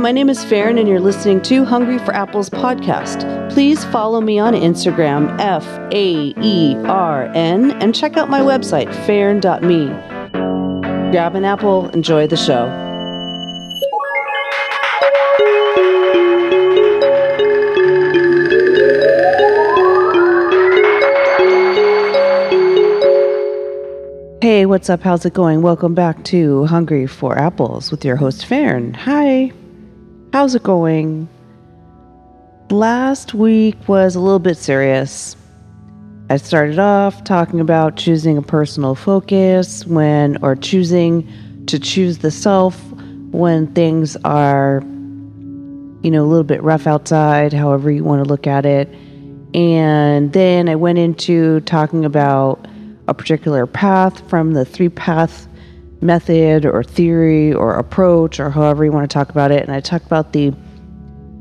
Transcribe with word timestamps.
my 0.00 0.12
name 0.12 0.30
is 0.30 0.42
Faern, 0.46 0.78
and 0.78 0.88
you're 0.88 0.98
listening 0.98 1.42
to 1.42 1.62
Hungry 1.62 1.98
for 1.98 2.14
Apples 2.14 2.48
podcast. 2.48 3.52
Please 3.52 3.84
follow 3.86 4.22
me 4.22 4.38
on 4.38 4.54
Instagram, 4.54 5.38
F 5.38 5.66
A 5.92 6.32
E 6.40 6.74
R 6.86 7.24
N, 7.34 7.72
and 7.82 7.94
check 7.94 8.16
out 8.16 8.30
my 8.30 8.40
website, 8.40 8.88
faern.me. 9.04 9.88
Grab 11.10 11.34
an 11.34 11.44
apple, 11.44 11.90
enjoy 11.90 12.26
the 12.26 12.36
show. 12.36 12.68
Hey, 24.40 24.64
what's 24.64 24.88
up? 24.88 25.02
How's 25.02 25.26
it 25.26 25.34
going? 25.34 25.60
Welcome 25.60 25.94
back 25.94 26.24
to 26.24 26.64
Hungry 26.64 27.06
for 27.06 27.36
Apples 27.38 27.90
with 27.90 28.02
your 28.02 28.16
host, 28.16 28.46
Faern. 28.48 28.96
Hi. 28.96 29.52
How's 30.32 30.54
it 30.54 30.62
going? 30.62 31.28
Last 32.70 33.34
week 33.34 33.88
was 33.88 34.14
a 34.14 34.20
little 34.20 34.38
bit 34.38 34.56
serious. 34.56 35.34
I 36.28 36.36
started 36.36 36.78
off 36.78 37.24
talking 37.24 37.58
about 37.58 37.96
choosing 37.96 38.38
a 38.38 38.42
personal 38.42 38.94
focus 38.94 39.84
when, 39.86 40.38
or 40.40 40.54
choosing 40.54 41.26
to 41.66 41.80
choose 41.80 42.18
the 42.18 42.30
self 42.30 42.80
when 43.32 43.74
things 43.74 44.16
are, 44.24 44.82
you 44.84 46.12
know, 46.12 46.22
a 46.22 46.28
little 46.28 46.44
bit 46.44 46.62
rough 46.62 46.86
outside, 46.86 47.52
however 47.52 47.90
you 47.90 48.04
want 48.04 48.22
to 48.22 48.28
look 48.28 48.46
at 48.46 48.64
it. 48.64 48.88
And 49.52 50.32
then 50.32 50.68
I 50.68 50.76
went 50.76 50.98
into 50.98 51.58
talking 51.62 52.04
about 52.04 52.68
a 53.08 53.14
particular 53.14 53.66
path 53.66 54.28
from 54.30 54.52
the 54.52 54.64
three 54.64 54.90
path 54.90 55.48
method 56.00 56.64
or 56.64 56.82
theory 56.82 57.52
or 57.52 57.74
approach 57.74 58.40
or 58.40 58.50
however 58.50 58.84
you 58.84 58.92
want 58.92 59.08
to 59.08 59.12
talk 59.12 59.30
about 59.30 59.50
it. 59.50 59.62
And 59.62 59.72
I 59.72 59.80
talk 59.80 60.02
about 60.04 60.32
the 60.32 60.52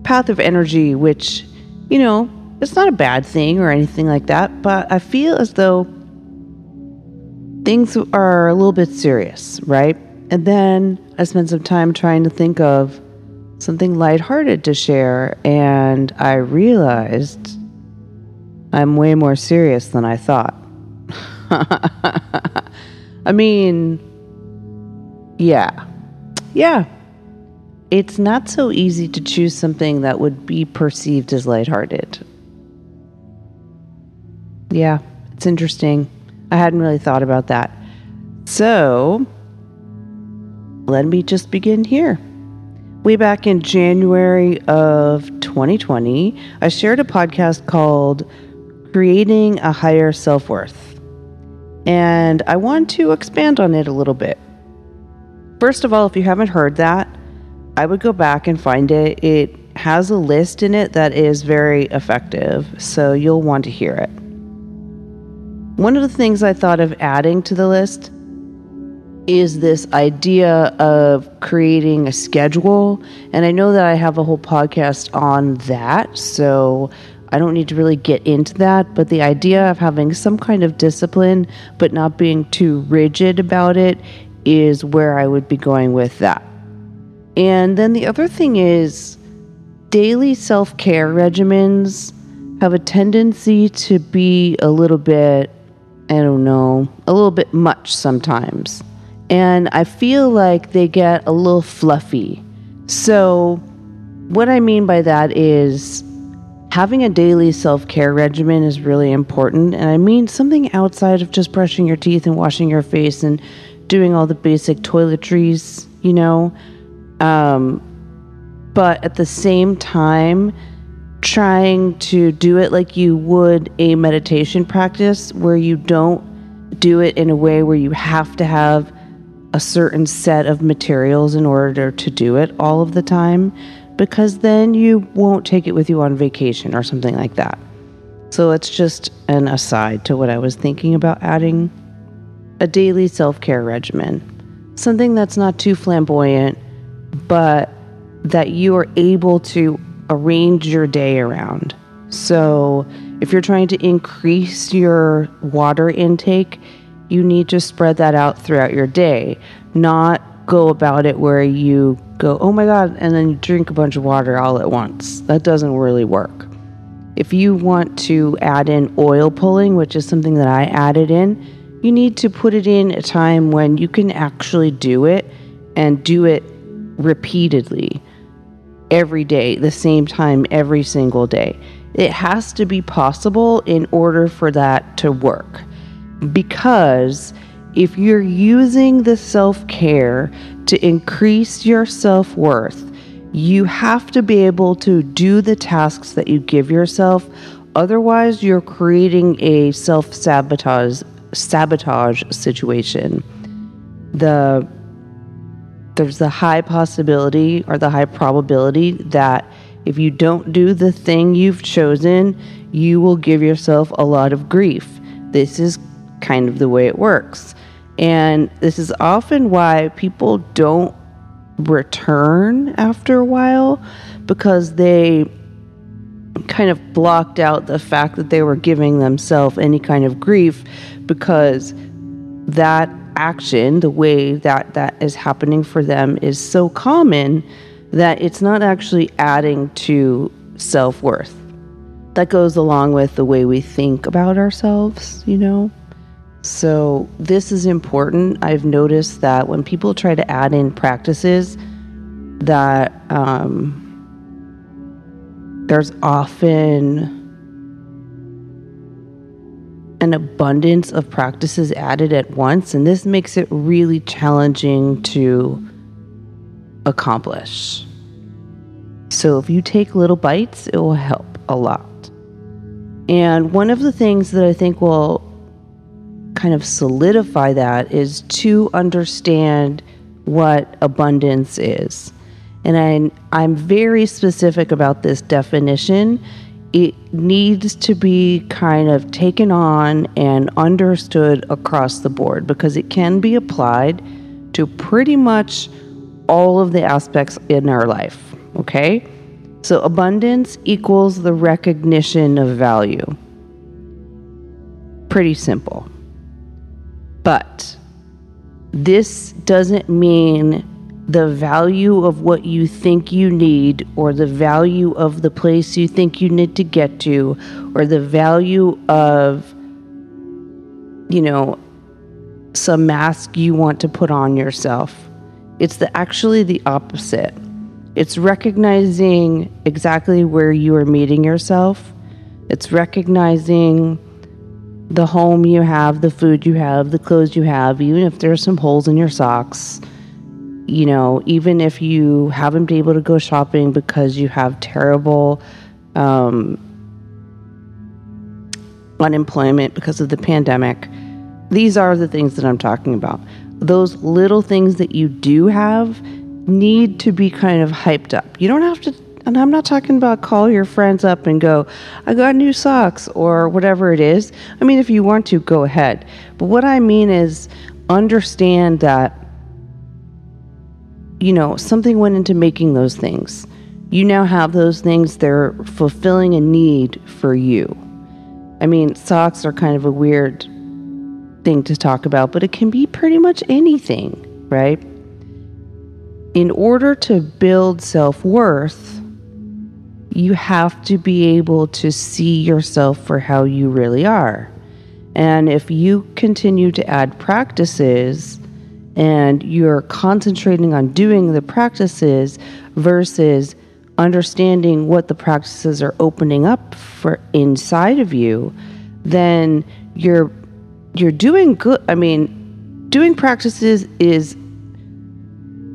path 0.04 0.30
of 0.30 0.40
energy, 0.40 0.96
which, 0.96 1.46
you 1.90 2.00
know, 2.00 2.30
it's 2.62 2.76
not 2.76 2.88
a 2.88 2.92
bad 2.92 3.26
thing 3.26 3.60
or 3.60 3.72
anything 3.72 4.06
like 4.06 4.28
that, 4.28 4.62
but 4.62 4.92
I 4.92 5.00
feel 5.00 5.36
as 5.38 5.54
though 5.54 5.86
things 7.64 7.98
are 8.14 8.48
a 8.48 8.54
little 8.54 8.74
bit 8.74 8.90
serious, 8.90 9.62
right? 9.62 9.96
And 10.32 10.46
then 10.46 11.00
I 11.18 11.24
spent 11.24 11.50
some 11.50 11.64
time 11.64 11.94
trying 11.94 12.24
to 12.24 12.30
think 12.30 12.60
of 12.60 13.00
something 13.60 13.96
lighthearted 13.96 14.64
to 14.66 14.74
share, 14.74 15.38
and 15.44 16.14
I 16.18 16.36
realized 16.36 17.58
I'm 18.72 18.96
way 18.96 19.16
more 19.16 19.36
serious 19.36 19.90
than 19.90 20.06
I 20.06 20.18
thought. 20.18 20.56
I 23.26 23.32
mean, 23.34 24.00
yeah. 25.40 25.86
Yeah. 26.54 26.86
It's 27.90 28.20
not 28.20 28.48
so 28.48 28.70
easy 28.72 29.08
to 29.08 29.22
choose 29.22 29.56
something 29.56 30.02
that 30.02 30.20
would 30.20 30.46
be 30.46 30.66
perceived 30.66 31.34
as 31.34 31.48
lighthearted. 31.48 32.20
Yeah, 34.70 35.00
it's 35.34 35.48
interesting. 35.48 36.08
I 36.52 36.58
hadn't 36.58 36.80
really 36.80 37.00
thought 37.00 37.24
about 37.24 37.48
that. 37.48 37.72
So, 38.46 39.26
let 40.86 41.06
me 41.06 41.24
just 41.24 41.50
begin 41.50 41.84
here. 41.84 42.20
Way 43.04 43.16
back 43.16 43.48
in 43.48 43.62
January 43.62 44.62
of 44.68 45.28
2020, 45.40 46.40
I 46.62 46.68
shared 46.68 47.00
a 47.00 47.04
podcast 47.04 47.66
called 47.66 48.30
Creating 48.94 49.60
a 49.62 49.72
Higher 49.72 50.12
Self 50.12 50.50
Worth 50.50 50.90
and 51.86 52.42
I 52.46 52.56
want 52.58 52.90
to 52.92 53.12
expand 53.12 53.60
on 53.60 53.74
it 53.74 53.88
a 53.88 53.92
little 53.92 54.14
bit. 54.14 54.38
First 55.60 55.84
of 55.84 55.92
all, 55.92 56.06
if 56.08 56.16
you 56.16 56.24
haven't 56.24 56.48
heard 56.48 56.78
that, 56.78 57.08
I 57.76 57.86
would 57.86 58.00
go 58.00 58.14
back 58.14 58.48
and 58.48 58.60
find 58.60 58.90
it. 58.92 59.22
It 59.24 59.56
has 59.76 60.10
a 60.10 60.16
list 60.16 60.64
in 60.64 60.74
it 60.74 60.94
that 60.94 61.14
is 61.14 61.42
very 61.42 61.86
effective, 61.88 62.68
so 62.78 63.14
you'll 63.14 63.42
want 63.42 63.66
to 63.66 63.72
hear 63.72 63.96
it. 63.96 64.10
One 65.78 65.96
of 65.98 66.02
the 66.02 66.10
things 66.10 66.44
I 66.44 66.54
thought 66.54 66.80
of 66.80 66.94
adding 67.00 67.42
to 67.44 67.56
the 67.56 67.68
list 67.68 68.10
is 69.28 69.60
this 69.60 69.86
idea 69.94 70.76
of 70.80 71.30
creating 71.42 72.08
a 72.08 72.12
schedule. 72.12 73.02
And 73.32 73.46
I 73.46 73.52
know 73.52 73.74
that 73.74 73.86
I 73.86 73.96
have 73.96 74.18
a 74.18 74.24
whole 74.24 74.40
podcast 74.40 75.14
on 75.14 75.56
that, 75.56 76.18
so 76.18 76.90
I 77.32 77.38
don't 77.38 77.54
need 77.54 77.68
to 77.68 77.76
really 77.76 77.96
get 77.96 78.26
into 78.26 78.54
that, 78.56 78.96
but 78.96 79.10
the 79.10 79.22
idea 79.22 79.70
of 79.70 79.78
having 79.78 80.14
some 80.14 80.38
kind 80.38 80.64
of 80.64 80.78
discipline 80.78 81.48
but 81.78 81.94
not 81.94 82.18
being 82.18 82.50
too 82.50 82.82
rigid 82.82 83.40
about 83.40 83.78
it 83.78 84.00
is 84.46 84.84
where 84.84 85.18
I 85.20 85.28
would 85.28 85.48
be 85.48 85.58
going 85.58 85.94
with 85.94 86.20
that. 86.20 86.44
And 87.38 87.78
then 87.78 87.94
the 87.94 88.06
other 88.06 88.28
thing 88.28 88.58
is 88.58 89.18
daily 89.90 90.34
self 90.34 90.76
care 90.78 91.10
regimens 91.10 92.14
have 92.62 92.74
a 92.74 92.80
tendency 92.80 93.70
to 93.70 94.00
be 94.00 94.58
a 94.62 94.70
little 94.70 94.98
bit, 94.98 95.50
I 96.10 96.16
don't 96.16 96.44
know, 96.44 96.92
a 97.08 97.14
little 97.14 97.32
bit 97.32 97.54
much 97.54 97.96
sometimes. 97.96 98.84
And 99.30 99.70
I 99.72 99.84
feel 99.84 100.30
like 100.30 100.72
they 100.72 100.88
get 100.88 101.26
a 101.28 101.32
little 101.32 101.62
fluffy. 101.62 102.44
So, 102.88 103.58
what 104.30 104.50
I 104.50 104.60
mean 104.60 104.86
by 104.86 105.02
that 105.04 105.38
is 105.38 106.04
Having 106.72 107.04
a 107.04 107.10
daily 107.10 107.52
self 107.52 107.88
care 107.88 108.14
regimen 108.14 108.64
is 108.64 108.80
really 108.80 109.12
important, 109.12 109.74
and 109.74 109.90
I 109.90 109.98
mean 109.98 110.28
something 110.28 110.72
outside 110.74 111.24
of 111.24 111.32
just 111.32 111.52
brushing 111.52 111.88
your 111.88 111.98
teeth 111.98 112.28
and 112.28 112.36
washing 112.36 112.70
your 112.70 112.84
face 112.84 113.24
and 113.24 113.42
doing 113.90 114.16
all 114.16 114.26
the 114.26 114.36
basic 114.36 114.78
toiletries, 114.78 115.86
you 116.02 116.14
know. 116.14 116.56
Um, 117.20 117.82
but 118.74 119.04
at 119.04 119.16
the 119.16 119.26
same 119.26 119.76
time, 119.76 120.54
trying 121.22 121.98
to 122.00 122.32
do 122.32 122.58
it 122.58 122.72
like 122.72 122.96
you 122.96 123.18
would 123.18 123.70
a 123.78 123.96
meditation 123.96 124.64
practice 124.64 125.34
where 125.34 125.58
you 125.58 125.76
don't 125.76 126.24
do 126.80 127.02
it 127.02 127.18
in 127.18 127.30
a 127.30 127.36
way 127.36 127.62
where 127.64 127.76
you 127.76 127.92
have 127.92 128.38
to 128.38 128.46
have 128.46 128.94
a 129.54 129.60
certain 129.60 130.06
set 130.06 130.46
of 130.46 130.62
materials 130.62 131.36
in 131.36 131.46
order 131.46 131.92
to 131.92 132.12
do 132.12 132.38
it 132.38 132.56
all 132.60 132.82
of 132.82 132.94
the 132.94 133.02
time 133.02 133.52
because 133.98 134.40
then 134.40 134.74
you 134.74 135.00
won't 135.14 135.46
take 135.46 135.68
it 135.68 135.74
with 135.74 135.90
you 135.90 136.02
on 136.02 136.16
vacation 136.16 136.74
or 136.74 136.84
something 136.84 137.16
like 137.16 137.36
that. 137.36 137.58
So 138.30 138.52
it's 138.52 138.70
just 138.70 139.12
an 139.28 139.48
aside 139.48 140.06
to 140.06 140.16
what 140.16 140.30
I 140.30 140.38
was 140.38 140.56
thinking 140.56 140.94
about 140.94 141.22
adding 141.22 141.70
a 142.60 142.68
daily 142.68 143.08
self 143.08 143.42
care 143.42 143.64
regimen. 143.64 144.74
Something 144.76 145.16
that's 145.16 145.38
not 145.38 145.58
too 145.58 145.76
flamboyant, 145.76 146.58
but 147.28 147.70
that 148.24 148.50
you 148.50 148.76
are 148.76 148.88
able 148.96 149.40
to 149.40 149.80
arrange 150.10 150.68
your 150.68 150.88
day 150.88 151.20
around. 151.20 151.76
So 152.10 152.86
if 153.22 153.32
you're 153.32 153.42
trying 153.42 153.68
to 153.70 153.86
increase 153.86 154.74
your 154.74 155.30
water 155.42 155.90
intake, 155.90 156.60
you 157.10 157.24
need 157.24 157.50
to 157.50 157.60
spread 157.60 157.98
that 157.98 158.16
out 158.16 158.40
throughout 158.40 158.74
your 158.74 158.88
day, 158.88 159.38
not 159.74 160.22
go 160.46 160.70
about 160.70 161.06
it 161.06 161.20
where 161.20 161.44
you 161.44 161.98
go, 162.18 162.38
oh 162.40 162.52
my 162.52 162.66
God, 162.66 162.96
and 163.00 163.14
then 163.14 163.30
you 163.30 163.36
drink 163.36 163.70
a 163.70 163.74
bunch 163.74 163.96
of 163.96 164.04
water 164.04 164.38
all 164.38 164.60
at 164.60 164.72
once. 164.72 165.22
That 165.22 165.44
doesn't 165.44 165.76
really 165.76 166.06
work. 166.06 166.48
If 167.16 167.34
you 167.34 167.56
want 167.56 168.00
to 168.00 168.38
add 168.42 168.70
in 168.70 168.94
oil 168.98 169.30
pulling, 169.30 169.76
which 169.76 169.96
is 169.96 170.08
something 170.08 170.36
that 170.36 170.48
I 170.48 170.66
added 170.66 171.12
in, 171.12 171.59
you 171.82 171.92
need 171.92 172.18
to 172.18 172.30
put 172.30 172.54
it 172.54 172.68
in 172.68 172.92
a 172.92 173.02
time 173.02 173.52
when 173.52 173.78
you 173.78 173.88
can 173.88 174.12
actually 174.12 174.72
do 174.72 175.06
it 175.06 175.26
and 175.76 176.04
do 176.04 176.26
it 176.26 176.44
repeatedly 176.98 178.02
every 178.92 179.24
day, 179.24 179.56
the 179.56 179.72
same 179.72 180.06
time 180.06 180.46
every 180.52 180.84
single 180.84 181.26
day. 181.28 181.58
It 181.94 182.12
has 182.12 182.52
to 182.54 182.66
be 182.66 182.82
possible 182.82 183.62
in 183.62 183.88
order 183.92 184.28
for 184.28 184.52
that 184.52 184.98
to 184.98 185.12
work. 185.12 185.62
Because 186.34 187.34
if 187.76 187.98
you're 187.98 188.22
using 188.22 189.04
the 189.04 189.16
self 189.16 189.66
care 189.68 190.32
to 190.66 190.86
increase 190.86 191.66
your 191.66 191.86
self 191.86 192.36
worth, 192.36 192.86
you 193.32 193.64
have 193.64 194.12
to 194.12 194.22
be 194.22 194.40
able 194.40 194.76
to 194.76 195.04
do 195.04 195.42
the 195.42 195.56
tasks 195.56 196.14
that 196.14 196.28
you 196.28 196.40
give 196.40 196.70
yourself. 196.70 197.30
Otherwise, 197.76 198.44
you're 198.44 198.62
creating 198.62 199.38
a 199.42 199.72
self 199.72 200.14
sabotage 200.14 201.04
sabotage 201.34 202.24
situation. 202.32 203.24
The 204.14 204.68
there's 205.96 206.18
the 206.18 206.30
high 206.30 206.62
possibility 206.62 207.64
or 207.68 207.78
the 207.78 207.90
high 207.90 208.06
probability 208.06 208.92
that 208.92 209.46
if 209.86 209.98
you 209.98 210.10
don't 210.10 210.54
do 210.54 210.74
the 210.74 210.94
thing 210.94 211.36
you've 211.36 211.62
chosen, 211.62 212.40
you 212.72 213.02
will 213.02 213.18
give 213.18 213.42
yourself 213.42 213.92
a 213.98 214.06
lot 214.06 214.32
of 214.32 214.48
grief. 214.48 214.88
This 215.32 215.60
is 215.60 215.78
kind 216.22 216.48
of 216.48 216.60
the 216.60 216.70
way 216.70 216.88
it 216.88 216.98
works. 216.98 217.54
And 217.98 218.50
this 218.62 218.80
is 218.80 218.94
often 219.02 219.50
why 219.50 219.90
people 219.96 220.38
don't 220.54 220.96
return 221.58 222.70
after 222.78 223.18
a 223.20 223.26
while 223.26 223.84
because 224.26 224.76
they 224.76 225.26
kind 226.44 226.70
of 226.70 226.94
blocked 226.94 227.40
out 227.40 227.68
the 227.68 227.80
fact 227.80 228.16
that 228.16 228.30
they 228.30 228.42
were 228.44 228.56
giving 228.56 229.00
themselves 229.00 229.58
any 229.58 229.80
kind 229.80 230.06
of 230.06 230.20
grief 230.20 230.64
because 231.06 231.74
that 232.48 232.90
action, 233.16 233.82
the 233.82 233.90
way 233.90 234.36
that 234.36 234.74
that 234.74 235.02
is 235.02 235.16
happening 235.16 235.64
for 235.64 235.84
them, 235.84 236.18
is 236.22 236.40
so 236.40 236.70
common 236.70 237.44
that 237.92 238.22
it's 238.22 238.42
not 238.42 238.62
actually 238.62 239.10
adding 239.18 239.70
to 239.72 240.32
self 240.58 241.02
worth. 241.02 241.36
That 242.14 242.30
goes 242.30 242.56
along 242.56 242.94
with 242.94 243.16
the 243.16 243.26
way 243.26 243.46
we 243.46 243.62
think 243.62 244.06
about 244.06 244.38
ourselves, 244.38 245.24
you 245.26 245.38
know? 245.38 245.72
So, 246.42 247.08
this 247.20 247.52
is 247.52 247.66
important. 247.66 248.44
I've 248.44 248.64
noticed 248.64 249.22
that 249.22 249.50
when 249.50 249.64
people 249.64 249.94
try 249.94 250.16
to 250.16 250.32
add 250.32 250.54
in 250.54 250.72
practices 250.72 251.58
that 252.40 252.94
um, 253.10 253.89
there's 255.70 255.92
often 256.02 257.16
an 260.02 260.14
abundance 260.16 260.92
of 260.92 261.08
practices 261.10 261.72
added 261.74 262.12
at 262.12 262.32
once, 262.32 262.74
and 262.74 262.88
this 262.88 263.06
makes 263.06 263.38
it 263.38 263.48
really 263.52 264.00
challenging 264.02 265.02
to 265.04 265.64
accomplish. 266.88 267.86
So, 269.10 269.38
if 269.38 269.50
you 269.50 269.62
take 269.62 269.94
little 269.94 270.16
bites, 270.16 270.68
it 270.68 270.78
will 270.78 270.96
help 270.96 271.38
a 271.48 271.56
lot. 271.56 272.10
And 273.08 273.52
one 273.52 273.70
of 273.70 273.80
the 273.80 273.92
things 273.92 274.32
that 274.32 274.46
I 274.46 274.54
think 274.54 274.82
will 274.82 275.22
kind 276.34 276.56
of 276.56 276.66
solidify 276.66 277.54
that 277.54 277.92
is 277.92 278.22
to 278.22 278.72
understand 278.74 279.84
what 280.26 280.78
abundance 280.82 281.60
is. 281.60 282.12
And 282.70 283.12
I, 283.34 283.42
I'm 283.42 283.56
very 283.56 284.06
specific 284.06 284.72
about 284.72 285.02
this 285.02 285.24
definition 285.24 286.24
it 286.74 286.94
needs 287.14 287.74
to 287.76 287.96
be 287.96 288.46
kind 288.50 288.90
of 288.90 289.10
taken 289.12 289.52
on 289.52 290.06
and 290.16 290.50
understood 290.56 291.44
across 291.50 292.00
the 292.00 292.10
board 292.10 292.46
because 292.46 292.78
it 292.78 292.90
can 292.90 293.20
be 293.20 293.34
applied 293.36 294.04
to 294.54 294.68
pretty 294.68 295.16
much 295.16 295.68
all 296.28 296.60
of 296.60 296.72
the 296.72 296.84
aspects 296.84 297.40
in 297.50 297.70
our 297.70 297.88
life. 297.88 298.36
Okay? 298.56 299.04
So, 299.64 299.82
abundance 299.82 300.58
equals 300.64 301.24
the 301.24 301.34
recognition 301.34 302.38
of 302.38 302.56
value. 302.56 303.06
Pretty 305.10 305.34
simple. 305.34 305.90
But 307.24 307.76
this 308.72 309.32
doesn't 309.32 309.90
mean 309.90 310.64
the 311.10 311.28
value 311.28 312.06
of 312.06 312.22
what 312.22 312.46
you 312.46 312.68
think 312.68 313.12
you 313.12 313.32
need, 313.32 313.88
or 313.96 314.14
the 314.14 314.28
value 314.28 314.92
of 314.94 315.24
the 315.24 315.32
place 315.32 315.76
you 315.76 315.88
think 315.88 316.22
you 316.22 316.30
need 316.30 316.56
to 316.56 316.64
get 316.64 317.00
to, 317.00 317.36
or 317.74 317.88
the 317.88 318.00
value 318.00 318.78
of, 318.88 319.52
you 321.10 321.20
know, 321.20 321.58
some 322.54 322.86
mask 322.86 323.36
you 323.36 323.56
want 323.56 323.80
to 323.80 323.90
put 323.90 324.12
on 324.12 324.38
yourself. 324.38 324.96
It's 325.58 325.78
the, 325.78 325.96
actually 325.98 326.44
the 326.44 326.62
opposite. 326.68 327.34
It's 327.96 328.20
recognizing 328.20 329.52
exactly 329.66 330.24
where 330.24 330.52
you 330.52 330.76
are 330.76 330.86
meeting 330.86 331.24
yourself. 331.24 331.92
It's 332.50 332.72
recognizing 332.72 333.98
the 334.92 335.08
home 335.08 335.44
you 335.44 335.64
have, 335.64 336.02
the 336.02 336.12
food 336.12 336.46
you 336.46 336.54
have, 336.54 336.92
the 336.92 337.00
clothes 337.00 337.36
you 337.36 337.44
have, 337.44 337.82
even 337.82 338.04
if 338.04 338.20
there's 338.20 338.44
some 338.44 338.58
holes 338.58 338.88
in 338.88 338.96
your 338.96 339.10
socks 339.10 339.82
you 340.70 340.86
know, 340.86 341.22
even 341.26 341.62
if 341.62 341.82
you 341.82 342.30
haven't 342.30 342.66
been 342.66 342.78
able 342.78 342.94
to 342.94 343.02
go 343.02 343.18
shopping 343.18 343.72
because 343.72 344.18
you 344.18 344.30
have 344.30 344.60
terrible 344.60 345.42
um, 345.96 346.58
unemployment 349.00 349.74
because 349.74 350.00
of 350.02 350.10
the 350.10 350.18
pandemic, 350.18 350.88
these 351.50 351.78
are 351.78 351.96
the 351.96 352.08
things 352.08 352.36
that 352.36 352.46
I'm 352.46 352.58
talking 352.58 352.94
about. 352.94 353.20
Those 353.60 353.96
little 353.98 354.42
things 354.42 354.76
that 354.76 354.94
you 354.94 355.10
do 355.10 355.48
have 355.48 356.02
need 356.48 357.00
to 357.02 357.12
be 357.12 357.30
kind 357.30 357.62
of 357.62 357.72
hyped 357.72 358.14
up. 358.14 358.40
You 358.40 358.48
don't 358.48 358.62
have 358.62 358.82
to, 358.82 358.96
and 359.26 359.38
I'm 359.38 359.52
not 359.52 359.66
talking 359.66 359.98
about 359.98 360.22
call 360.22 360.50
your 360.50 360.66
friends 360.66 361.04
up 361.04 361.28
and 361.28 361.42
go, 361.42 361.68
I 362.06 362.14
got 362.14 362.36
new 362.36 362.54
socks 362.54 363.08
or 363.10 363.50
whatever 363.50 363.92
it 363.94 364.00
is. 364.00 364.32
I 364.62 364.66
mean, 364.66 364.80
if 364.80 364.90
you 364.90 365.04
want 365.04 365.26
to, 365.28 365.40
go 365.40 365.64
ahead. 365.64 366.06
But 366.38 366.46
what 366.46 366.64
I 366.64 366.80
mean 366.80 367.10
is 367.10 367.50
understand 367.90 368.80
that 368.80 369.19
you 371.20 371.34
know, 371.34 371.58
something 371.58 372.00
went 372.00 372.16
into 372.16 372.34
making 372.34 372.74
those 372.74 372.96
things. 372.96 373.46
You 373.92 374.06
now 374.06 374.24
have 374.24 374.54
those 374.54 374.82
things, 374.82 375.18
they're 375.18 375.54
fulfilling 375.66 376.34
a 376.36 376.40
need 376.40 377.02
for 377.06 377.34
you. 377.36 377.76
I 378.62 378.68
mean, 378.68 378.96
socks 378.96 379.46
are 379.46 379.54
kind 379.54 379.76
of 379.76 379.86
a 379.86 379.92
weird 379.92 380.44
thing 381.44 381.64
to 381.64 381.76
talk 381.76 382.06
about, 382.06 382.32
but 382.32 382.44
it 382.44 382.52
can 382.52 382.70
be 382.70 382.86
pretty 382.86 383.18
much 383.18 383.44
anything, 383.50 384.48
right? 384.50 384.82
In 386.34 386.52
order 386.52 386.94
to 386.96 387.22
build 387.22 387.82
self 387.82 388.24
worth, 388.24 389.02
you 390.14 390.34
have 390.34 390.82
to 390.86 390.98
be 390.98 391.38
able 391.38 391.68
to 391.68 391.92
see 391.92 392.42
yourself 392.42 393.04
for 393.06 393.20
how 393.20 393.44
you 393.44 393.70
really 393.70 394.06
are. 394.06 394.50
And 395.16 395.50
if 395.50 395.72
you 395.72 396.08
continue 396.16 396.72
to 396.72 396.86
add 396.88 397.18
practices 397.20 398.40
and 399.00 399.42
you're 399.44 399.84
concentrating 399.84 400.74
on 400.74 400.90
doing 400.90 401.32
the 401.32 401.42
practices 401.42 402.38
versus 402.76 403.56
understanding 403.98 404.90
what 404.90 405.08
the 405.08 405.16
practices 405.16 405.82
are 405.82 405.96
opening 406.02 406.46
up 406.46 406.76
for 406.76 407.18
inside 407.32 408.00
of 408.00 408.14
you, 408.14 408.54
then 409.06 409.64
you're 409.96 410.30
you're 410.96 411.14
doing 411.14 411.56
good. 411.56 411.82
I 411.88 411.96
mean, 411.96 412.90
doing 412.90 413.16
practices 413.16 413.88
is 414.00 414.36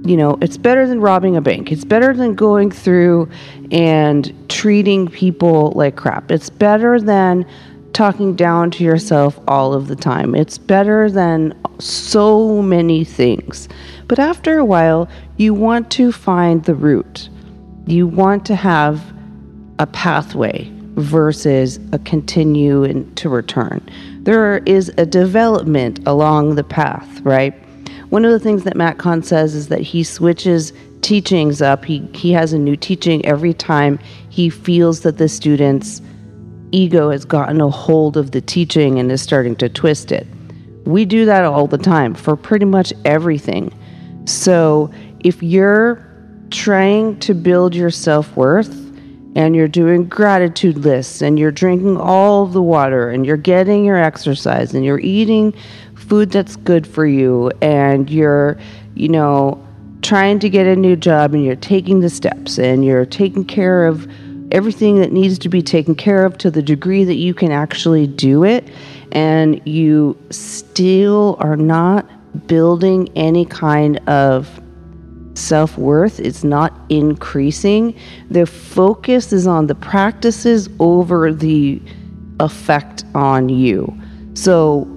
you 0.06 0.18
know, 0.18 0.36
it's 0.42 0.58
better 0.58 0.86
than 0.86 1.00
robbing 1.00 1.34
a 1.34 1.40
bank. 1.40 1.72
It's 1.72 1.86
better 1.86 2.12
than 2.12 2.34
going 2.34 2.70
through 2.70 3.30
and 3.70 4.34
treating 4.50 5.08
people 5.08 5.72
like 5.74 5.96
crap. 5.96 6.30
It's 6.30 6.50
better 6.50 7.00
than 7.00 7.46
talking 7.94 8.34
down 8.34 8.70
to 8.72 8.84
yourself 8.84 9.38
all 9.48 9.72
of 9.72 9.88
the 9.88 9.96
time. 9.96 10.34
It's 10.34 10.58
better 10.58 11.10
than 11.10 11.58
so 11.78 12.60
many 12.60 13.04
things. 13.04 13.68
But 14.08 14.18
after 14.18 14.58
a 14.58 14.64
while, 14.64 15.08
you 15.36 15.54
want 15.54 15.90
to 15.92 16.12
find 16.12 16.64
the 16.64 16.74
root. 16.74 17.28
You 17.86 18.06
want 18.06 18.44
to 18.46 18.56
have 18.56 19.00
a 19.78 19.86
pathway 19.86 20.70
versus 20.96 21.78
a 21.92 21.98
continue 22.00 22.84
and 22.84 23.16
to 23.16 23.28
return. 23.28 23.80
There 24.20 24.58
is 24.58 24.92
a 24.98 25.06
development 25.06 26.06
along 26.06 26.54
the 26.54 26.64
path, 26.64 27.20
right? 27.20 27.54
One 28.10 28.24
of 28.24 28.30
the 28.30 28.38
things 28.38 28.64
that 28.64 28.76
Matt 28.76 28.98
Kahn 28.98 29.22
says 29.22 29.54
is 29.54 29.68
that 29.68 29.80
he 29.80 30.04
switches 30.04 30.72
teachings 31.00 31.60
up. 31.60 31.84
He 31.84 32.08
he 32.14 32.32
has 32.32 32.52
a 32.52 32.58
new 32.58 32.76
teaching 32.76 33.24
every 33.26 33.52
time 33.52 33.98
he 34.30 34.48
feels 34.48 35.00
that 35.00 35.18
the 35.18 35.28
students 35.28 36.00
ego 36.74 37.10
has 37.10 37.24
gotten 37.24 37.60
a 37.60 37.70
hold 37.70 38.16
of 38.16 38.32
the 38.32 38.40
teaching 38.40 38.98
and 38.98 39.10
is 39.10 39.22
starting 39.22 39.56
to 39.56 39.68
twist 39.68 40.10
it. 40.10 40.26
We 40.84 41.04
do 41.04 41.24
that 41.24 41.44
all 41.44 41.66
the 41.66 41.78
time 41.78 42.14
for 42.14 42.36
pretty 42.36 42.66
much 42.66 42.92
everything. 43.04 43.72
So 44.26 44.90
if 45.20 45.42
you're 45.42 46.06
trying 46.50 47.18
to 47.20 47.34
build 47.34 47.74
your 47.74 47.90
self 47.90 48.36
worth 48.36 48.72
and 49.36 49.56
you're 49.56 49.68
doing 49.68 50.08
gratitude 50.08 50.78
lists 50.78 51.22
and 51.22 51.38
you're 51.38 51.50
drinking 51.50 51.96
all 51.96 52.46
the 52.46 52.62
water 52.62 53.10
and 53.10 53.24
you're 53.24 53.36
getting 53.36 53.84
your 53.84 53.96
exercise 53.96 54.74
and 54.74 54.84
you're 54.84 55.00
eating 55.00 55.52
food 55.94 56.30
that's 56.30 56.56
good 56.56 56.86
for 56.86 57.06
you 57.06 57.50
and 57.62 58.10
you're, 58.10 58.58
you 58.94 59.08
know, 59.08 59.60
trying 60.02 60.38
to 60.38 60.50
get 60.50 60.66
a 60.66 60.76
new 60.76 60.94
job 60.94 61.32
and 61.34 61.44
you're 61.44 61.56
taking 61.56 62.00
the 62.00 62.10
steps 62.10 62.58
and 62.58 62.84
you're 62.84 63.06
taking 63.06 63.44
care 63.44 63.86
of 63.86 64.06
everything 64.50 65.00
that 65.00 65.12
needs 65.12 65.38
to 65.40 65.48
be 65.48 65.62
taken 65.62 65.94
care 65.94 66.24
of 66.24 66.38
to 66.38 66.50
the 66.50 66.62
degree 66.62 67.04
that 67.04 67.16
you 67.16 67.34
can 67.34 67.50
actually 67.50 68.06
do 68.06 68.44
it, 68.44 68.68
and 69.12 69.60
you 69.66 70.16
still 70.30 71.36
are 71.40 71.56
not 71.56 72.08
building 72.46 73.08
any 73.16 73.44
kind 73.46 73.98
of 74.08 74.60
self 75.34 75.76
worth, 75.76 76.20
it's 76.20 76.44
not 76.44 76.72
increasing. 76.88 77.94
The 78.30 78.46
focus 78.46 79.32
is 79.32 79.46
on 79.46 79.66
the 79.66 79.74
practices 79.74 80.68
over 80.78 81.32
the 81.32 81.80
effect 82.40 83.04
on 83.14 83.48
you. 83.48 83.92
So 84.34 84.88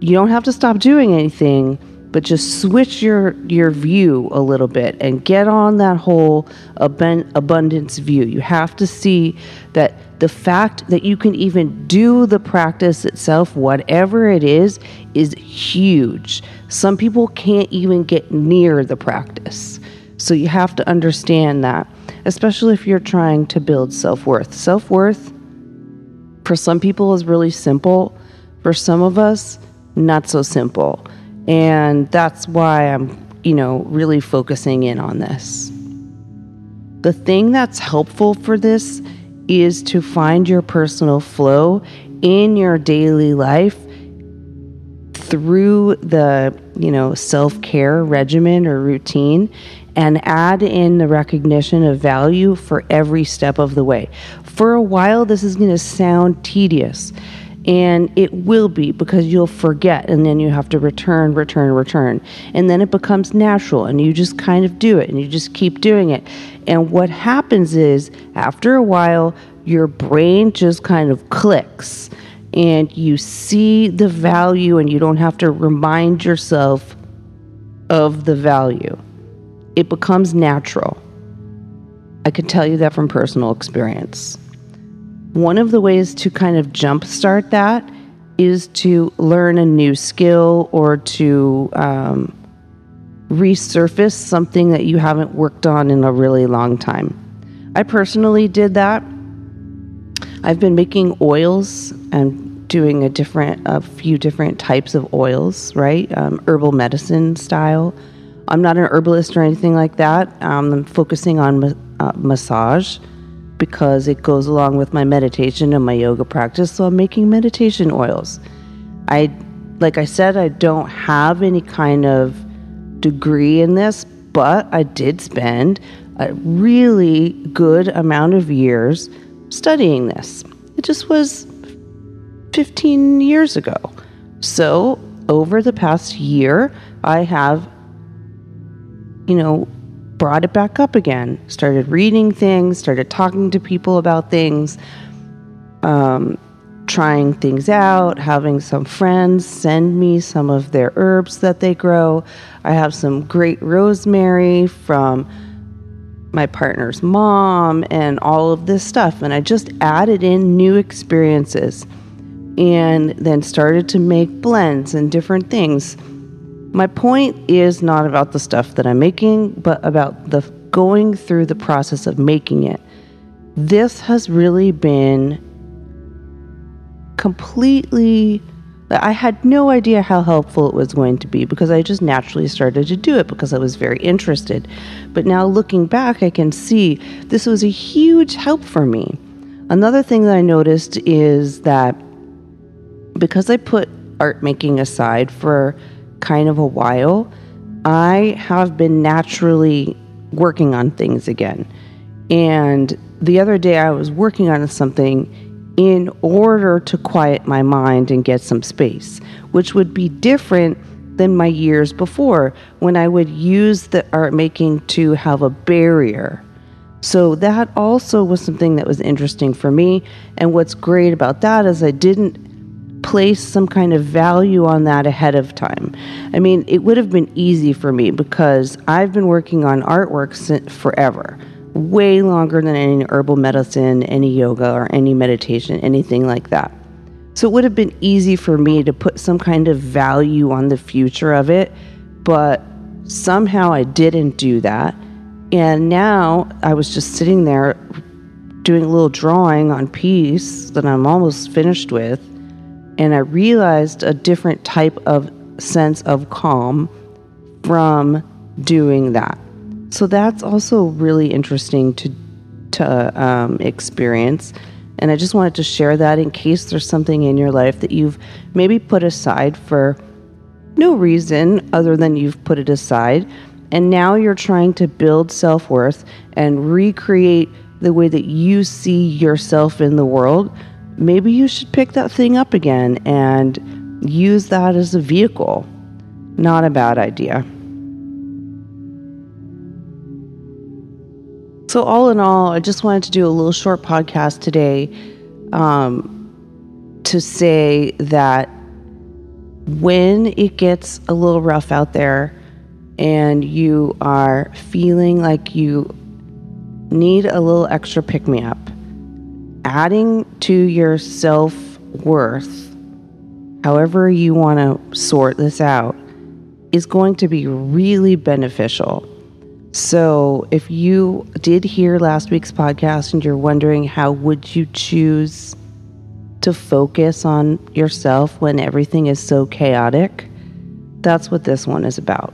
you 0.00 0.12
don't 0.12 0.28
have 0.28 0.44
to 0.44 0.52
stop 0.52 0.78
doing 0.78 1.12
anything 1.12 1.78
but 2.14 2.22
just 2.22 2.60
switch 2.60 3.02
your 3.02 3.34
your 3.48 3.72
view 3.72 4.28
a 4.30 4.40
little 4.40 4.68
bit 4.68 4.96
and 5.00 5.24
get 5.24 5.48
on 5.48 5.78
that 5.78 5.96
whole 5.96 6.46
abundance 6.76 7.98
view. 7.98 8.22
You 8.22 8.40
have 8.40 8.76
to 8.76 8.86
see 8.86 9.36
that 9.72 9.94
the 10.20 10.28
fact 10.28 10.86
that 10.90 11.02
you 11.02 11.16
can 11.16 11.34
even 11.34 11.88
do 11.88 12.26
the 12.26 12.38
practice 12.38 13.04
itself, 13.04 13.56
whatever 13.56 14.30
it 14.30 14.44
is, 14.44 14.78
is 15.14 15.34
huge. 15.34 16.44
Some 16.68 16.96
people 16.96 17.26
can't 17.26 17.70
even 17.72 18.04
get 18.04 18.30
near 18.30 18.84
the 18.84 18.96
practice. 18.96 19.80
So 20.16 20.34
you 20.34 20.46
have 20.46 20.76
to 20.76 20.88
understand 20.88 21.64
that, 21.64 21.88
especially 22.26 22.74
if 22.74 22.86
you're 22.86 23.00
trying 23.00 23.46
to 23.46 23.58
build 23.58 23.92
self 23.92 24.24
worth. 24.24 24.54
Self 24.54 24.88
worth, 24.88 25.32
for 26.44 26.54
some 26.54 26.78
people, 26.78 27.12
is 27.12 27.24
really 27.24 27.50
simple. 27.50 28.16
For 28.62 28.72
some 28.72 29.02
of 29.02 29.18
us, 29.18 29.58
not 29.96 30.28
so 30.28 30.42
simple. 30.42 31.04
And 31.46 32.10
that's 32.10 32.48
why 32.48 32.92
I'm, 32.92 33.26
you 33.42 33.54
know, 33.54 33.80
really 33.84 34.20
focusing 34.20 34.84
in 34.84 34.98
on 34.98 35.18
this. 35.18 35.70
The 37.00 37.12
thing 37.12 37.52
that's 37.52 37.78
helpful 37.78 38.34
for 38.34 38.56
this 38.56 39.02
is 39.46 39.82
to 39.82 40.00
find 40.00 40.48
your 40.48 40.62
personal 40.62 41.20
flow 41.20 41.82
in 42.22 42.56
your 42.56 42.78
daily 42.78 43.34
life 43.34 43.76
through 45.12 45.96
the, 45.96 46.58
you 46.78 46.90
know, 46.90 47.14
self-care 47.14 48.04
regimen 48.04 48.66
or 48.66 48.80
routine 48.80 49.52
and 49.96 50.26
add 50.26 50.62
in 50.62 50.98
the 50.98 51.06
recognition 51.06 51.84
of 51.84 51.98
value 51.98 52.54
for 52.54 52.84
every 52.88 53.24
step 53.24 53.58
of 53.58 53.74
the 53.74 53.84
way. 53.84 54.08
For 54.42 54.72
a 54.72 54.82
while 54.82 55.24
this 55.24 55.42
is 55.42 55.56
going 55.56 55.70
to 55.70 55.78
sound 55.78 56.42
tedious 56.44 57.12
and 57.66 58.12
it 58.16 58.32
will 58.32 58.68
be 58.68 58.92
because 58.92 59.26
you'll 59.26 59.46
forget 59.46 60.08
and 60.10 60.26
then 60.26 60.38
you 60.38 60.50
have 60.50 60.68
to 60.68 60.78
return 60.78 61.34
return 61.34 61.72
return 61.72 62.20
and 62.52 62.68
then 62.68 62.82
it 62.82 62.90
becomes 62.90 63.32
natural 63.32 63.86
and 63.86 64.00
you 64.00 64.12
just 64.12 64.38
kind 64.38 64.64
of 64.64 64.78
do 64.78 64.98
it 64.98 65.08
and 65.08 65.20
you 65.20 65.26
just 65.26 65.54
keep 65.54 65.80
doing 65.80 66.10
it 66.10 66.26
and 66.66 66.90
what 66.90 67.08
happens 67.08 67.74
is 67.74 68.10
after 68.34 68.74
a 68.74 68.82
while 68.82 69.34
your 69.64 69.86
brain 69.86 70.52
just 70.52 70.82
kind 70.82 71.10
of 71.10 71.30
clicks 71.30 72.10
and 72.54 72.96
you 72.96 73.16
see 73.16 73.88
the 73.88 74.08
value 74.08 74.78
and 74.78 74.90
you 74.90 74.98
don't 74.98 75.16
have 75.16 75.36
to 75.38 75.50
remind 75.50 76.24
yourself 76.24 76.96
of 77.90 78.24
the 78.24 78.36
value. 78.36 78.96
It 79.76 79.88
becomes 79.88 80.34
natural. 80.34 80.96
I 82.24 82.30
can 82.30 82.46
tell 82.46 82.64
you 82.66 82.76
that 82.78 82.92
from 82.94 83.08
personal 83.08 83.50
experience. 83.50 84.38
One 85.34 85.58
of 85.58 85.70
the 85.70 85.80
ways 85.80 86.14
to 86.16 86.30
kind 86.30 86.56
of 86.56 86.68
jumpstart 86.68 87.50
that 87.50 87.88
is 88.38 88.68
to 88.68 89.12
learn 89.18 89.58
a 89.58 89.66
new 89.66 89.94
skill 89.94 90.68
or 90.72 90.96
to 90.96 91.70
um, 91.74 92.32
resurface 93.28 94.12
something 94.12 94.70
that 94.70 94.86
you 94.86 94.98
haven't 94.98 95.34
worked 95.34 95.66
on 95.66 95.90
in 95.90 96.02
a 96.02 96.12
really 96.12 96.46
long 96.46 96.78
time. 96.78 97.20
I 97.76 97.82
personally 97.82 98.48
did 98.48 98.74
that 98.74 99.02
I've 100.44 100.60
been 100.60 100.74
making 100.74 101.16
oils 101.22 101.92
and 102.12 102.68
doing 102.68 103.02
a 103.02 103.08
different, 103.08 103.62
a 103.64 103.80
few 103.80 104.18
different 104.18 104.58
types 104.58 104.94
of 104.94 105.12
oils, 105.14 105.74
right? 105.74 106.06
Um, 106.18 106.42
herbal 106.46 106.72
medicine 106.72 107.34
style. 107.36 107.94
I'm 108.48 108.60
not 108.60 108.76
an 108.76 108.84
herbalist 108.84 109.38
or 109.38 109.42
anything 109.42 109.74
like 109.74 109.96
that. 109.96 110.30
Um, 110.42 110.70
I'm 110.70 110.84
focusing 110.84 111.38
on 111.38 111.60
ma- 111.60 111.72
uh, 111.98 112.12
massage 112.14 112.98
because 113.58 114.08
it 114.08 114.22
goes 114.22 114.46
along 114.46 114.76
with 114.76 114.92
my 114.92 115.04
meditation 115.04 115.72
and 115.72 115.84
my 115.84 115.92
yoga 115.92 116.24
practice. 116.24 116.70
So 116.72 116.84
I'm 116.84 116.96
making 116.96 117.30
meditation 117.30 117.90
oils. 117.90 118.40
I, 119.08 119.30
like 119.80 119.98
I 119.98 120.04
said, 120.04 120.36
I 120.36 120.48
don't 120.48 120.88
have 120.88 121.42
any 121.42 121.60
kind 121.60 122.04
of 122.04 122.34
degree 123.00 123.60
in 123.60 123.74
this, 123.74 124.04
but 124.04 124.66
I 124.72 124.82
did 124.82 125.20
spend 125.20 125.80
a 126.18 126.32
really 126.34 127.30
good 127.52 127.88
amount 127.88 128.34
of 128.34 128.50
years 128.50 129.08
studying 129.50 130.08
this. 130.08 130.44
It 130.76 130.84
just 130.84 131.08
was 131.08 131.46
15 132.52 133.20
years 133.20 133.56
ago. 133.56 133.76
So, 134.40 134.98
over 135.28 135.62
the 135.62 135.72
past 135.72 136.16
year, 136.16 136.72
I 137.02 137.20
have, 137.20 137.68
you 139.26 139.34
know, 139.34 139.66
brought 140.18 140.44
it 140.44 140.52
back 140.52 140.78
up 140.78 140.94
again, 140.94 141.40
started 141.48 141.88
reading 141.88 142.32
things, 142.32 142.78
started 142.78 143.10
talking 143.10 143.50
to 143.50 143.60
people 143.60 143.98
about 143.98 144.30
things, 144.30 144.78
um, 145.82 146.38
trying 146.86 147.32
things 147.32 147.68
out, 147.68 148.18
having 148.18 148.60
some 148.60 148.84
friends 148.84 149.46
send 149.46 149.98
me 149.98 150.20
some 150.20 150.50
of 150.50 150.72
their 150.72 150.92
herbs 150.96 151.38
that 151.38 151.60
they 151.60 151.74
grow. 151.74 152.22
I 152.64 152.72
have 152.72 152.94
some 152.94 153.24
great 153.26 153.60
rosemary 153.62 154.66
from 154.66 155.28
my 156.32 156.46
partner's 156.46 157.02
mom 157.02 157.84
and 157.90 158.18
all 158.20 158.52
of 158.52 158.66
this 158.66 158.84
stuff. 158.84 159.22
And 159.22 159.32
I 159.32 159.40
just 159.40 159.70
added 159.80 160.22
in 160.22 160.56
new 160.56 160.76
experiences 160.76 161.86
and 162.58 163.10
then 163.10 163.42
started 163.42 163.88
to 163.90 163.98
make 163.98 164.40
blends 164.40 164.94
and 164.94 165.10
different 165.10 165.50
things. 165.50 165.96
My 166.74 166.88
point 166.88 167.36
is 167.48 167.82
not 167.82 168.04
about 168.04 168.32
the 168.32 168.40
stuff 168.40 168.74
that 168.74 168.84
I'm 168.84 168.98
making, 168.98 169.52
but 169.52 169.82
about 169.84 170.30
the 170.30 170.40
going 170.72 171.14
through 171.14 171.46
the 171.46 171.54
process 171.54 172.08
of 172.08 172.18
making 172.18 172.64
it. 172.64 172.80
This 173.56 174.00
has 174.00 174.28
really 174.28 174.72
been 174.72 175.38
completely 177.16 178.42
I 178.90 179.12
had 179.12 179.42
no 179.44 179.70
idea 179.70 180.02
how 180.02 180.22
helpful 180.22 180.68
it 180.68 180.74
was 180.74 180.92
going 180.92 181.18
to 181.18 181.26
be 181.26 181.44
because 181.44 181.70
I 181.70 181.80
just 181.80 182.02
naturally 182.02 182.48
started 182.48 182.86
to 182.88 182.96
do 182.96 183.18
it 183.18 183.28
because 183.28 183.52
I 183.52 183.58
was 183.58 183.76
very 183.76 183.98
interested. 183.98 184.68
But 185.12 185.26
now 185.26 185.46
looking 185.46 185.86
back, 185.86 186.22
I 186.22 186.30
can 186.30 186.52
see 186.52 186.96
this 187.26 187.46
was 187.46 187.64
a 187.64 187.70
huge 187.70 188.34
help 188.34 188.62
for 188.62 188.84
me. 188.84 189.18
Another 189.70 190.02
thing 190.02 190.24
that 190.24 190.36
I 190.36 190.42
noticed 190.42 190.98
is 191.06 191.62
that 191.62 191.96
because 193.18 193.48
I 193.48 193.56
put 193.56 193.88
art 194.20 194.42
making 194.42 194.78
aside 194.80 195.30
for 195.30 195.76
kind 196.24 196.48
of 196.48 196.58
a 196.58 196.66
while, 196.66 197.30
I 197.84 198.34
have 198.38 198.76
been 198.78 199.02
naturally 199.02 199.94
working 200.32 200.74
on 200.74 200.90
things 200.92 201.28
again. 201.28 201.70
And 202.30 202.98
the 203.20 203.38
other 203.38 203.58
day 203.58 203.78
I 203.78 203.90
was 203.90 204.10
working 204.10 204.48
on 204.48 204.66
something 204.66 205.28
in 205.76 206.10
order 206.22 206.80
to 206.80 206.96
quiet 206.96 207.46
my 207.46 207.62
mind 207.62 208.10
and 208.10 208.24
get 208.24 208.40
some 208.40 208.62
space, 208.62 209.20
which 209.50 209.74
would 209.74 209.92
be 209.92 210.08
different 210.08 210.78
than 211.18 211.36
my 211.36 211.46
years 211.46 211.92
before 211.92 212.54
when 212.78 212.96
I 212.96 213.06
would 213.06 213.28
use 213.28 213.88
the 213.88 214.04
art 214.12 214.32
making 214.32 214.80
to 214.86 215.12
have 215.12 215.42
a 215.42 215.50
barrier. 215.50 216.42
So 217.02 217.34
that 217.34 217.68
also 217.76 218.24
was 218.24 218.40
something 218.40 218.76
that 218.76 218.86
was 218.86 219.00
interesting 219.00 219.52
for 219.52 219.70
me. 219.70 220.02
And 220.38 220.54
what's 220.54 220.74
great 220.74 221.12
about 221.12 221.42
that 221.42 221.66
is 221.66 221.82
I 221.82 221.90
didn't 221.90 222.53
place 223.04 223.38
some 223.38 223.68
kind 223.68 223.92
of 223.92 224.02
value 224.02 224.64
on 224.64 224.84
that 224.84 225.06
ahead 225.06 225.34
of 225.34 225.54
time. 225.54 225.94
I 226.32 226.40
mean, 226.40 226.64
it 226.66 226.78
would 226.78 226.96
have 226.96 227.10
been 227.10 227.30
easy 227.36 227.72
for 227.72 227.92
me 227.92 228.10
because 228.10 228.76
I've 228.88 229.12
been 229.12 229.26
working 229.28 229.64
on 229.64 229.82
artwork 229.82 230.34
forever 230.70 231.38
way 231.74 232.22
longer 232.22 232.62
than 232.62 232.74
any 232.74 233.04
herbal 233.10 233.36
medicine, 233.36 234.04
any 234.04 234.30
yoga, 234.30 234.72
or 234.72 234.92
any 234.94 235.12
meditation, 235.12 235.80
anything 235.80 236.26
like 236.26 236.50
that. 236.50 236.72
So 237.34 237.48
it 237.48 237.52
would 237.52 237.64
have 237.64 237.74
been 237.74 237.94
easy 238.00 238.36
for 238.36 238.56
me 238.56 238.82
to 238.84 238.92
put 238.92 239.20
some 239.20 239.38
kind 239.38 239.68
of 239.68 239.78
value 239.78 240.52
on 240.52 240.68
the 240.68 240.76
future 240.76 241.32
of 241.32 241.50
it, 241.50 241.72
but 242.22 242.62
somehow 243.04 243.72
I 243.72 243.82
didn't 243.82 244.36
do 244.38 244.60
that. 244.60 244.94
And 245.52 245.88
now 245.88 246.48
I 246.62 246.74
was 246.74 246.94
just 246.94 247.14
sitting 247.16 247.44
there 247.44 247.74
doing 248.62 248.84
a 248.84 248.88
little 248.88 249.08
drawing 249.08 249.70
on 249.70 249.88
piece 249.88 250.70
that 250.70 250.86
I'm 250.86 251.06
almost 251.06 251.50
finished 251.50 251.92
with, 251.92 252.20
and 252.98 253.14
I 253.14 253.18
realized 253.18 254.02
a 254.02 254.14
different 254.14 254.64
type 254.64 254.98
of 255.06 255.30
sense 255.58 256.02
of 256.02 256.30
calm 256.30 256.88
from 257.64 258.22
doing 258.60 259.12
that. 259.12 259.38
So 259.90 260.06
that's 260.06 260.42
also 260.42 260.86
really 260.86 261.28
interesting 261.28 261.94
to 261.94 262.14
to 262.72 263.22
um, 263.22 263.56
experience. 263.60 264.52
And 264.98 265.10
I 265.10 265.16
just 265.16 265.34
wanted 265.34 265.54
to 265.56 265.62
share 265.62 265.96
that 265.96 266.18
in 266.18 266.30
case 266.30 266.66
there's 266.66 266.88
something 266.88 267.22
in 267.22 267.36
your 267.36 267.52
life 267.52 267.80
that 267.80 267.92
you've 267.92 268.18
maybe 268.54 268.78
put 268.78 269.02
aside 269.02 269.56
for 269.56 269.96
no 270.76 270.94
reason 270.94 271.68
other 271.72 271.96
than 271.96 272.16
you've 272.16 272.42
put 272.44 272.58
it 272.58 272.68
aside. 272.68 273.28
And 273.70 273.90
now 273.90 274.14
you're 274.14 274.34
trying 274.34 274.74
to 274.74 274.88
build 274.88 275.30
self 275.32 275.70
worth 275.70 276.04
and 276.34 276.72
recreate 276.72 277.48
the 277.80 277.92
way 277.92 278.08
that 278.08 278.24
you 278.24 278.64
see 278.64 279.06
yourself 279.06 279.80
in 279.80 279.96
the 279.96 280.04
world. 280.04 280.50
Maybe 280.96 281.32
you 281.32 281.48
should 281.48 281.72
pick 281.72 281.92
that 281.92 282.10
thing 282.10 282.36
up 282.36 282.54
again 282.54 282.98
and 283.04 283.58
use 284.08 284.48
that 284.48 284.76
as 284.76 284.94
a 284.94 285.00
vehicle. 285.00 285.66
Not 286.36 286.64
a 286.64 286.70
bad 286.70 286.98
idea. 286.98 287.44
So, 291.68 291.82
all 291.82 292.10
in 292.10 292.20
all, 292.20 292.52
I 292.52 292.60
just 292.60 292.84
wanted 292.84 293.02
to 293.04 293.10
do 293.10 293.26
a 293.26 293.30
little 293.30 293.50
short 293.50 293.82
podcast 293.82 294.40
today 294.40 294.88
um, 295.52 297.00
to 297.04 297.20
say 297.20 297.92
that 297.98 298.48
when 299.66 300.26
it 300.36 300.56
gets 300.56 301.00
a 301.08 301.14
little 301.14 301.42
rough 301.42 301.72
out 301.72 301.92
there 301.92 302.32
and 302.98 303.44
you 303.44 303.96
are 304.00 304.52
feeling 304.54 305.20
like 305.20 305.54
you 305.56 305.92
need 306.90 307.26
a 307.26 307.40
little 307.40 307.66
extra 307.66 308.02
pick 308.02 308.28
me 308.28 308.42
up, 308.42 308.58
adding 309.64 310.24
to 310.40 310.52
your 310.54 310.98
self 310.98 311.54
worth, 312.04 312.74
however 313.64 314.10
you 314.10 314.34
want 314.34 314.58
to 314.58 314.96
sort 314.98 315.36
this 315.36 315.60
out, 315.60 315.96
is 316.72 316.86
going 316.86 317.14
to 317.16 317.28
be 317.28 317.46
really 317.46 318.16
beneficial 318.16 319.08
so, 319.74 320.46
if 320.52 320.70
you 320.70 321.26
did 321.40 321.64
hear 321.64 321.98
last 321.98 322.30
week's 322.30 322.52
podcast 322.52 323.12
and 323.12 323.24
you're 323.24 323.36
wondering 323.36 323.82
how 323.82 324.12
would 324.12 324.54
you 324.54 324.66
choose 324.66 325.56
to 326.42 326.54
focus 326.54 327.24
on 327.24 327.58
yourself 327.74 328.40
when 328.40 328.60
everything 328.60 329.08
is 329.08 329.18
so 329.18 329.46
chaotic, 329.46 330.30
that's 331.00 331.28
what 331.28 331.42
this 331.42 331.66
one 331.66 331.84
is 331.84 331.98
about. 331.98 332.32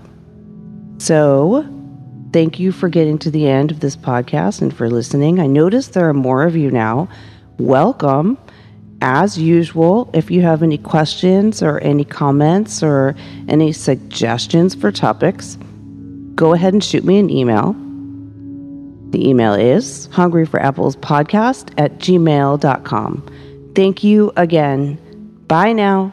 So, 0.98 1.62
thank 2.32 2.58
you 2.58 2.72
for 2.72 2.88
getting 2.88 3.18
to 3.18 3.30
the 3.30 3.48
end 3.48 3.70
of 3.70 3.80
this 3.80 3.96
podcast 3.96 4.62
and 4.62 4.74
for 4.74 4.88
listening. 4.90 5.40
I 5.40 5.46
notice 5.46 5.88
there 5.88 6.08
are 6.08 6.14
more 6.14 6.44
of 6.44 6.56
you 6.56 6.70
now. 6.70 7.08
Welcome. 7.58 8.38
As 9.02 9.38
usual, 9.38 10.10
if 10.12 10.30
you 10.30 10.42
have 10.42 10.62
any 10.62 10.76
questions 10.76 11.62
or 11.62 11.78
any 11.80 12.04
comments 12.04 12.82
or 12.82 13.14
any 13.48 13.72
suggestions 13.72 14.74
for 14.74 14.92
topics, 14.92 15.56
go 16.34 16.52
ahead 16.52 16.74
and 16.74 16.84
shoot 16.84 17.04
me 17.04 17.18
an 17.18 17.30
email. 17.30 17.74
The 19.10 19.28
email 19.28 19.54
is 19.54 20.08
hungryforapplespodcast 20.08 21.74
at 21.78 21.98
gmail.com. 21.98 23.72
Thank 23.74 24.04
you 24.04 24.32
again. 24.36 24.98
Bye 25.48 25.72
now. 25.72 26.12